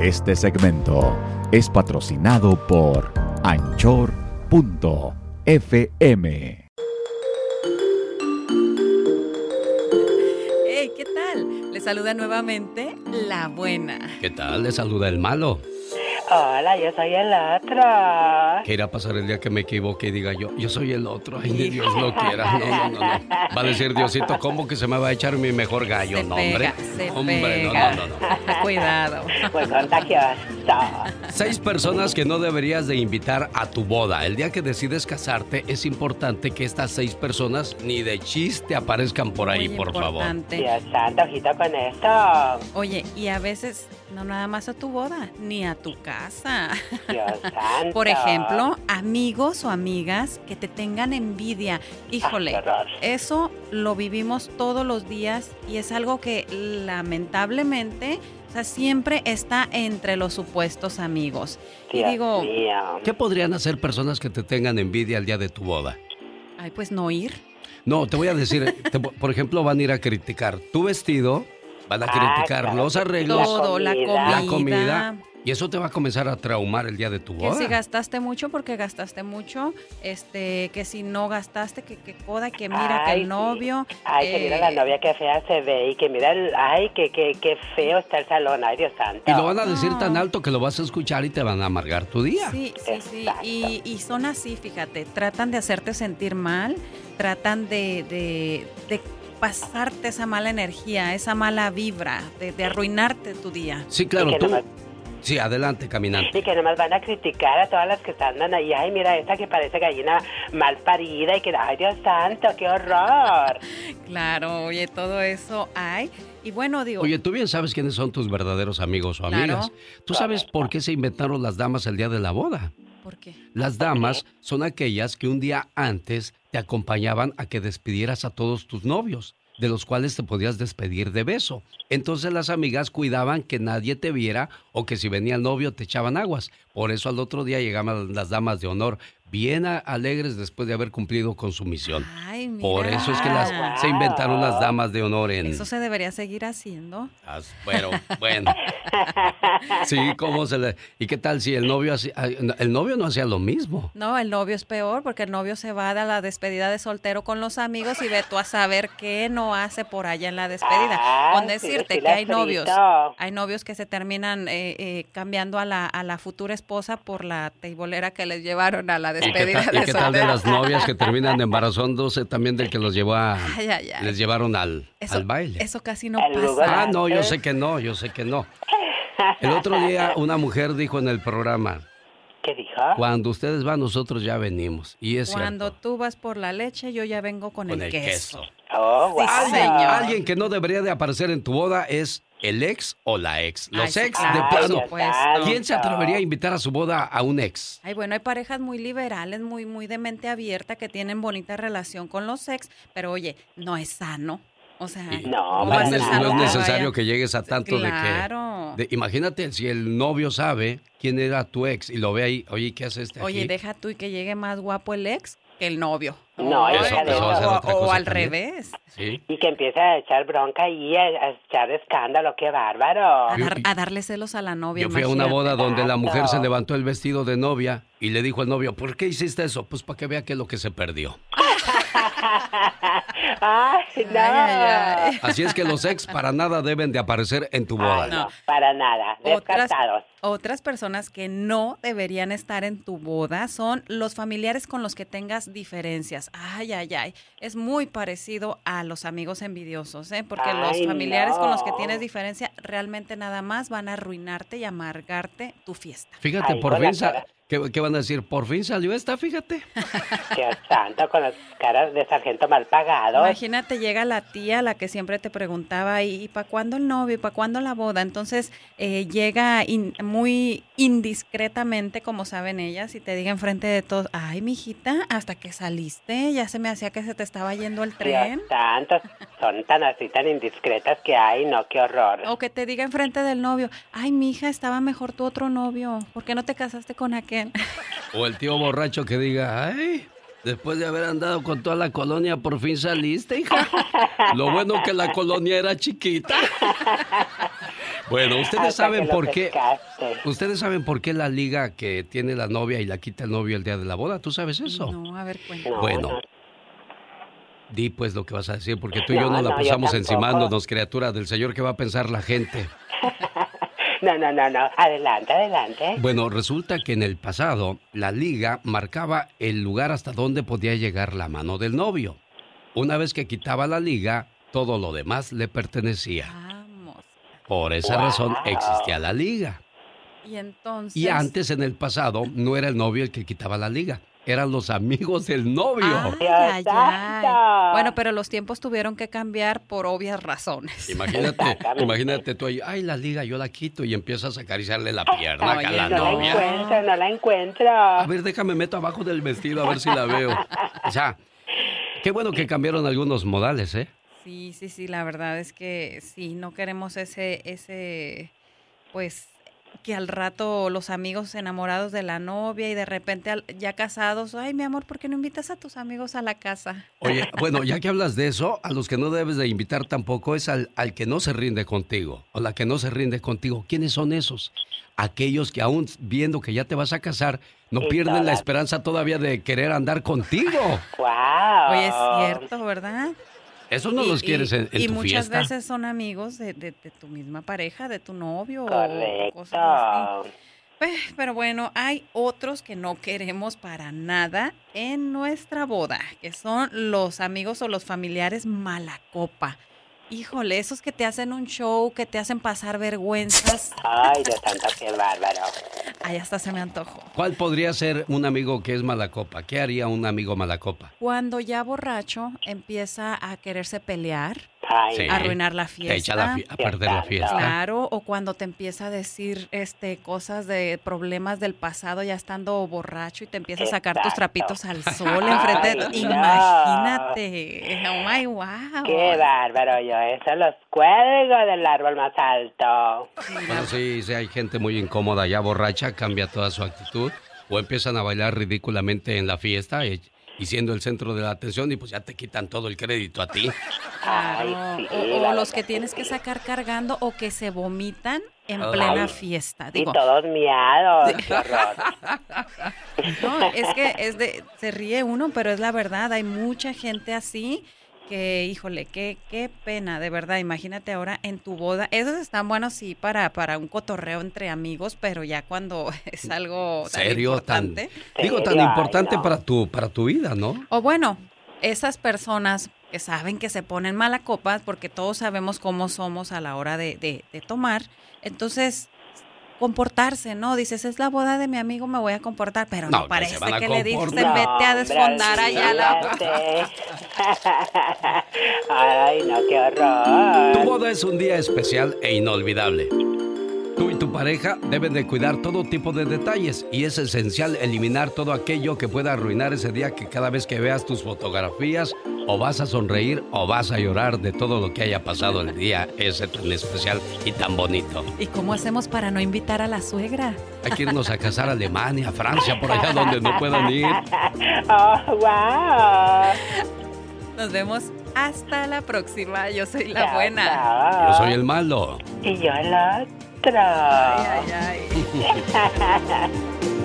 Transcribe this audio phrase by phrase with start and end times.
[0.00, 1.12] Este segmento
[1.50, 3.12] es patrocinado por
[3.42, 4.08] anchor.fm.
[10.68, 11.72] Hey, ¿qué tal?
[11.72, 12.94] Le saluda nuevamente
[13.26, 13.98] la buena.
[14.20, 14.62] ¿Qué tal?
[14.62, 15.60] Le saluda el malo.
[16.30, 17.82] Hola, yo soy el otro.
[18.64, 21.06] ¿Qué irá a pasar el día que me equivoque y diga yo, yo soy el
[21.06, 21.40] otro?
[21.42, 22.52] Ay, ni Dios lo quiera.
[22.52, 23.00] No, no, no, no.
[23.56, 26.18] Va a decir Diosito, ¿cómo que se me va a echar mi mejor gallo?
[26.18, 26.72] Se no, pega, hombre.
[26.96, 27.90] se hombre, pega.
[27.94, 28.60] no, no, no, no.
[28.62, 29.24] Cuidado.
[29.54, 30.26] Muy contagioso.
[31.38, 34.26] Seis personas que no deberías de invitar a tu boda.
[34.26, 39.30] El día que decides casarte es importante que estas seis personas ni de chiste aparezcan
[39.30, 40.14] por ahí, Muy por favor.
[40.26, 40.56] importante.
[40.56, 42.08] Dios santo, ojito con esto.
[42.74, 46.70] Oye, y a veces no nada más a tu boda, ni a tu casa.
[47.08, 47.92] Dios santo.
[47.94, 51.80] Por ejemplo, amigos o amigas que te tengan envidia.
[52.10, 58.18] Híjole, Ah, eso lo vivimos todos los días y es algo que lamentablemente,
[58.48, 61.58] o sea, siempre está entre los supuestos amigos.
[61.92, 63.00] Y Dios digo, mío.
[63.04, 65.96] ¿Qué podrían hacer personas que te tengan envidia el día de tu boda?
[66.60, 67.32] ay, pues no ir.
[67.84, 71.44] No, te voy a decir, te- por ejemplo, van a ir a criticar tu vestido,
[71.88, 74.10] van a Ah, criticar claro los arreglos, Todo, la comida.
[74.14, 74.40] comida.
[74.40, 75.16] la comida,
[75.48, 77.56] y eso te va a comenzar a traumar el día de tu Que boda.
[77.56, 82.68] si gastaste mucho porque gastaste mucho, este, que si no gastaste, que, que coda, que
[82.68, 83.86] mira que el novio.
[84.04, 86.90] Ay, que mira la eh, novia que fea se ve y que mira, el, ay,
[86.94, 88.62] que, que, que feo está el salón.
[88.62, 89.22] Ay, Dios santo.
[89.26, 89.96] Y lo van a decir No.
[89.98, 92.50] tan alto que lo vas a escuchar y te van a amargar tu día.
[92.50, 93.26] Sí, sí, sí.
[93.42, 96.76] Y, y son así, fíjate, tratan de hacerte sentir mal,
[97.16, 99.00] tratan de, de, de
[99.40, 103.84] pasarte esa mala energía, esa mala vibra, de, de arruinarte tu día.
[103.88, 104.50] Sí, claro, que tú.
[105.28, 106.38] Sí, adelante, caminante.
[106.38, 108.72] Y que nomás van a criticar a todas las que están ahí.
[108.72, 110.22] Ay, mira, esta que parece gallina
[110.54, 113.58] mal parida y que, ay, Dios santo, qué horror.
[114.06, 116.10] Claro, oye, todo eso hay.
[116.42, 119.36] Y bueno, digo, Oye, tú bien sabes quiénes son tus verdaderos amigos o Claro.
[119.36, 119.72] amigas.
[120.06, 122.72] ¿Tú sabes por qué se inventaron las damas el día de la boda?
[123.02, 123.34] ¿por qué?
[123.52, 128.66] Las damas son aquellas que un día antes te acompañaban a que despidieras a todos
[128.66, 131.62] tus novios, de los cuales te podías despedir de beso.
[131.90, 135.84] Entonces las amigas cuidaban que nadie te viera o que si venía el novio te
[135.84, 136.50] echaban aguas.
[136.72, 138.98] Por eso al otro día llegaban las damas de honor,
[139.30, 142.04] bien alegres después de haber cumplido con su misión.
[142.26, 142.62] Ay, mira.
[142.62, 145.46] Por eso es que las, se inventaron las damas de honor en...
[145.46, 147.08] Eso se debería seguir haciendo.
[147.26, 148.52] As- Pero, bueno.
[149.84, 150.76] Sí, ¿cómo se le...?
[150.98, 152.12] ¿Y qué tal si el novio hacía-
[152.58, 153.90] el novio no hacía lo mismo?
[153.94, 157.22] No, el novio es peor porque el novio se va a la despedida de soltero
[157.22, 160.48] con los amigos y ve tú a saber qué no hace por allá en la
[160.48, 160.98] despedida.
[161.00, 162.68] Ah, con decirte sí que hay novios,
[163.18, 167.24] hay novios que se terminan eh, eh, cambiando a la, a la futura esposa por
[167.24, 170.12] la teibolera que les llevaron a la ¿Y qué despedida tal, y de qué tal
[170.12, 173.34] de las novias que terminan embarazándose también del que los llevó a...
[173.56, 174.04] Ay, ay, ay.
[174.04, 175.62] Les llevaron al, Eso, al baile?
[175.62, 176.82] eso casi no pasa.
[176.82, 178.46] Ah, no, yo sé que no, yo sé que no.
[179.40, 181.80] El otro día una mujer dijo en el programa,
[182.42, 182.70] ¿Qué dijo?
[182.96, 184.96] cuando ustedes van, nosotros ya venimos.
[185.00, 185.80] Y es Cuando cierto.
[185.82, 188.40] tú vas por la leche, yo ya vengo con, Con el, el queso.
[188.40, 188.52] queso.
[188.76, 189.50] Oh, Sí, wow.
[189.50, 189.80] señor.
[189.90, 193.68] Alguien que no debería de aparecer en tu boda es el ex o la ex.
[193.72, 194.82] Los Ay, ex de plano.
[195.44, 197.80] ¿Quién se atrevería a invitar a su boda a un ex?
[197.82, 202.08] Ay, bueno, hay parejas muy liberales, muy, muy de mente abierta, que tienen bonita relación
[202.08, 204.40] con los ex, pero oye, no es sano.
[204.80, 206.92] O sea, No, ¿cómo no, es, no necesario vaya?
[206.94, 208.74] que llegues a tanto Claro.
[208.76, 208.88] de que...
[208.88, 212.72] de- imagínate si el novio sabe quién era tu ex y lo ve ahí, oye,
[212.74, 213.48] ¿qué hace este Oye, aquí?
[213.48, 216.16] deja tú y que llegue más guapo el ex que el novio.
[216.38, 216.94] No, eso-
[217.64, 218.30] o, al también.
[218.30, 218.72] revés.
[218.86, 219.22] Sí.
[219.28, 223.28] Y que empieza a echar bronca y a, a echar escándalo, qué bárbaro.
[223.28, 224.82] A, dar- a darle celos a la novia.
[224.84, 228.10] Yo fui a una boda donde la mujer se levantó el vestido de novia y
[228.10, 229.68] le dijo al novio, ¿por qué hiciste eso?
[229.68, 231.18] Pues para que vea qué es lo que se perdió.
[233.40, 234.20] Ay, no.
[234.20, 235.20] Ay, ay, ay.
[235.22, 238.04] Así es que los ex para nada deben de aparecer en tu boda.
[238.04, 239.16] Ay, no, para nada.
[239.22, 240.04] Otras, Descartados.
[240.20, 245.04] otras personas que no deberían estar en tu boda son los familiares con los que
[245.06, 246.30] tengas diferencias.
[246.32, 247.14] Ay, ay, ay.
[247.40, 250.24] Es muy parecido a los amigos envidiosos, ¿eh?
[250.24, 254.64] Porque los familiares con los que tienes diferencia realmente nada más van a arruinarte y
[254.64, 256.16] amargarte tu fiesta.
[256.20, 256.92] Fíjate, Ay, por fin.
[257.48, 258.22] ¿Qué, qué van a decir?
[258.22, 259.62] Por fin salió esta, fíjate.
[260.36, 263.18] Dios santo, con las caras de sargento mal pagado.
[263.18, 267.16] Imagínate, llega la tía, la que siempre te preguntaba, ¿y, para cuándo el novio?
[267.16, 268.02] ¿Y para cuándo la boda?
[268.02, 274.08] Entonces eh, llega in- muy indiscretamente, como saben ellas, y te diga enfrente de todos,
[274.12, 277.94] ay, mijita, hasta que saliste, ya se me hacía que se te estaba yendo el
[277.94, 278.36] tren.
[278.36, 279.00] Dios santo,
[279.40, 282.20] son tan así, tan indiscretas que hay, no, qué horror.
[282.28, 286.24] O que te diga enfrente del novio, ay, mija, estaba mejor tu otro novio, ¿por
[286.24, 287.37] qué no te casaste con aquel?
[288.14, 290.08] O el tío borracho que diga, ay,
[290.44, 293.68] después de haber andado con toda la colonia, por fin saliste, hija.
[294.34, 296.34] Lo bueno que la colonia era chiquita.
[298.10, 299.50] Bueno, ustedes saben por qué.
[300.24, 303.56] Ustedes saben por qué la liga que tiene la novia y la quita el novio
[303.56, 304.20] el día de la boda.
[304.20, 304.90] ¿Tú sabes eso?
[304.90, 305.76] No, a ver, cuéntame.
[305.76, 306.20] Bueno.
[307.70, 310.66] Di pues lo que vas a decir, porque tú y yo no, la pasamos encimándonos,
[310.66, 312.66] criatura del Señor, ¿qué va a pensar la gente?
[314.02, 314.70] No, no, no, no.
[314.76, 315.96] Adelante, adelante.
[315.98, 321.14] Bueno, resulta que en el pasado la liga marcaba el lugar hasta donde podía llegar
[321.14, 322.16] la mano del novio.
[322.74, 326.30] Una vez que quitaba la liga, todo lo demás le pertenecía.
[326.32, 326.96] Vamos.
[327.46, 329.60] Por esa razón existía la liga.
[330.24, 330.96] Y entonces.
[330.96, 334.00] Y antes en el pasado no era el novio el que quitaba la liga,
[334.32, 335.86] eran los amigos del novio.
[336.20, 337.72] Ay, ay, ay.
[337.72, 340.90] Bueno, pero los tiempos tuvieron que cambiar por obvias razones.
[340.90, 345.04] Imagínate, imagínate tú ahí, ay, la liga, yo la quito y empiezas a acariciarle la
[345.04, 346.34] pierna Oye, a la no novia.
[346.34, 347.70] la encuentro, no la encuentro.
[347.70, 350.36] A ver, déjame meto abajo del vestido a ver si la veo.
[350.84, 351.16] O sea,
[352.02, 353.88] qué bueno que cambiaron algunos modales, ¿eh?
[354.24, 358.30] Sí, sí, sí, la verdad es que sí, no queremos ese, ese,
[358.92, 359.26] pues,
[359.82, 364.34] que al rato los amigos enamorados de la novia y de repente al- ya casados,
[364.34, 366.84] ay, mi amor, ¿por qué no invitas a tus amigos a la casa?
[367.00, 370.34] Oye, bueno, ya que hablas de eso, a los que no debes de invitar tampoco
[370.34, 373.64] es al, al que no se rinde contigo o la que no se rinde contigo.
[373.68, 374.52] ¿Quiénes son esos?
[374.96, 377.38] Aquellos que aún viendo que ya te vas a casar,
[377.70, 380.60] no pierden la esperanza todavía de querer andar contigo.
[380.98, 381.70] Wow.
[381.70, 383.10] Oye, es cierto, ¿verdad?
[383.70, 385.38] Esos no Y- los quieres en, en y tu muchas fiesta.
[385.40, 388.68] veces son amigos de, de- de tu misma pareja, de tu novio o
[389.32, 390.16] cosas así.
[390.22, 390.38] Correcto.
[390.78, 396.70] Pues, Pero bueno, hay otros que no queremos para nada en nuestra boda, que son
[396.72, 399.58] los amigos o los familiares mala copa.
[400.10, 403.72] Híjole, esos que te hacen un show, que te hacen pasar vergüenzas.
[403.84, 405.40] Ay, Dios santo, qué bárbaro.
[406.02, 407.02] Ay, hasta se me antojó.
[407.14, 409.42] ¿Cuál podría ser un amigo que es mala copa?
[409.42, 410.92] ¿Qué haría un amigo mala copa?
[410.98, 415.06] Cuando ya borracho empieza a quererse pelear, Ay, Sí.
[415.08, 416.56] arruinar la Te echa la fiesta.
[416.56, 417.36] fi- a perder la fiesta.
[417.36, 422.66] Claro, o cuando te empieza a decir este cosas de problemas del pasado ya estando
[422.66, 425.90] borracho y te empieza a sacar tus trapitos al sol enfrente de no.
[426.78, 427.78] Imagínate.
[427.88, 428.82] Oh my wow.
[428.84, 433.08] Qué bárbaro, yo eso los cuelgo del árbol más alto.
[433.32, 437.12] Bueno, sí, sí, hay gente muy incómoda ya borracha, cambia toda su actitud
[437.48, 440.00] o empiezan a bailar ridículamente en la fiesta y,
[440.38, 443.20] y siendo el centro de la atención y pues ya te quitan todo el crédito
[443.20, 443.50] a ti.
[444.02, 448.62] Claro, sí, o, o los que tienes que sacar cargando o que se vomitan en
[448.62, 448.72] Ay.
[448.72, 449.68] plena fiesta.
[449.68, 451.12] Y Digo, todos miados,
[453.22, 457.14] no, es que es de, se ríe uno, pero es la verdad, hay mucha gente
[457.14, 457.64] así
[458.08, 462.72] que, híjole, qué, qué pena, de verdad, imagínate ahora en tu boda, esos están buenos
[462.74, 467.64] sí para, para un cotorreo entre amigos, pero ya cuando es algo tan Serio, tan
[467.64, 467.90] importante,
[468.20, 469.22] digo tan Serio, ay, importante no.
[469.22, 470.66] para tu para tu vida, ¿no?
[470.70, 471.18] o bueno,
[471.60, 476.40] esas personas que saben que se ponen mala copas, porque todos sabemos cómo somos a
[476.40, 477.82] la hora de, de- de tomar,
[478.22, 478.90] entonces
[479.58, 480.56] comportarse, ¿no?
[480.56, 483.68] Dices, es la boda de mi amigo, me voy a comportar, pero No, parece que
[483.68, 486.00] le dicen, vete a desfondar allá la...
[488.70, 490.64] Ay, no, qué Tu horror.
[490.64, 492.88] boda es un día especial e inolvidable.
[493.76, 498.10] Tú y tu pareja deben de cuidar todo tipo de detalles y es esencial eliminar
[498.10, 501.94] todo aquello que pueda arruinar ese día que cada vez que veas tus fotografías
[502.28, 505.56] o vas a sonreír o vas a llorar de todo lo que haya pasado el
[505.56, 508.04] día ese tan especial y tan bonito.
[508.18, 510.34] ¿Y cómo hacemos para no invitar a la suegra?
[510.62, 513.86] Hay que irnos a casar a Alemania, Francia, por allá donde no puedan ir.
[514.70, 516.34] Oh, wow.
[517.36, 519.48] Nos vemos hasta la próxima.
[519.50, 521.08] Yo soy la buena.
[521.08, 521.98] Yo soy el malo.
[522.22, 523.58] Y yo el otro.
[523.58, 524.88] Ay, ay,
[525.54, 526.68] ay.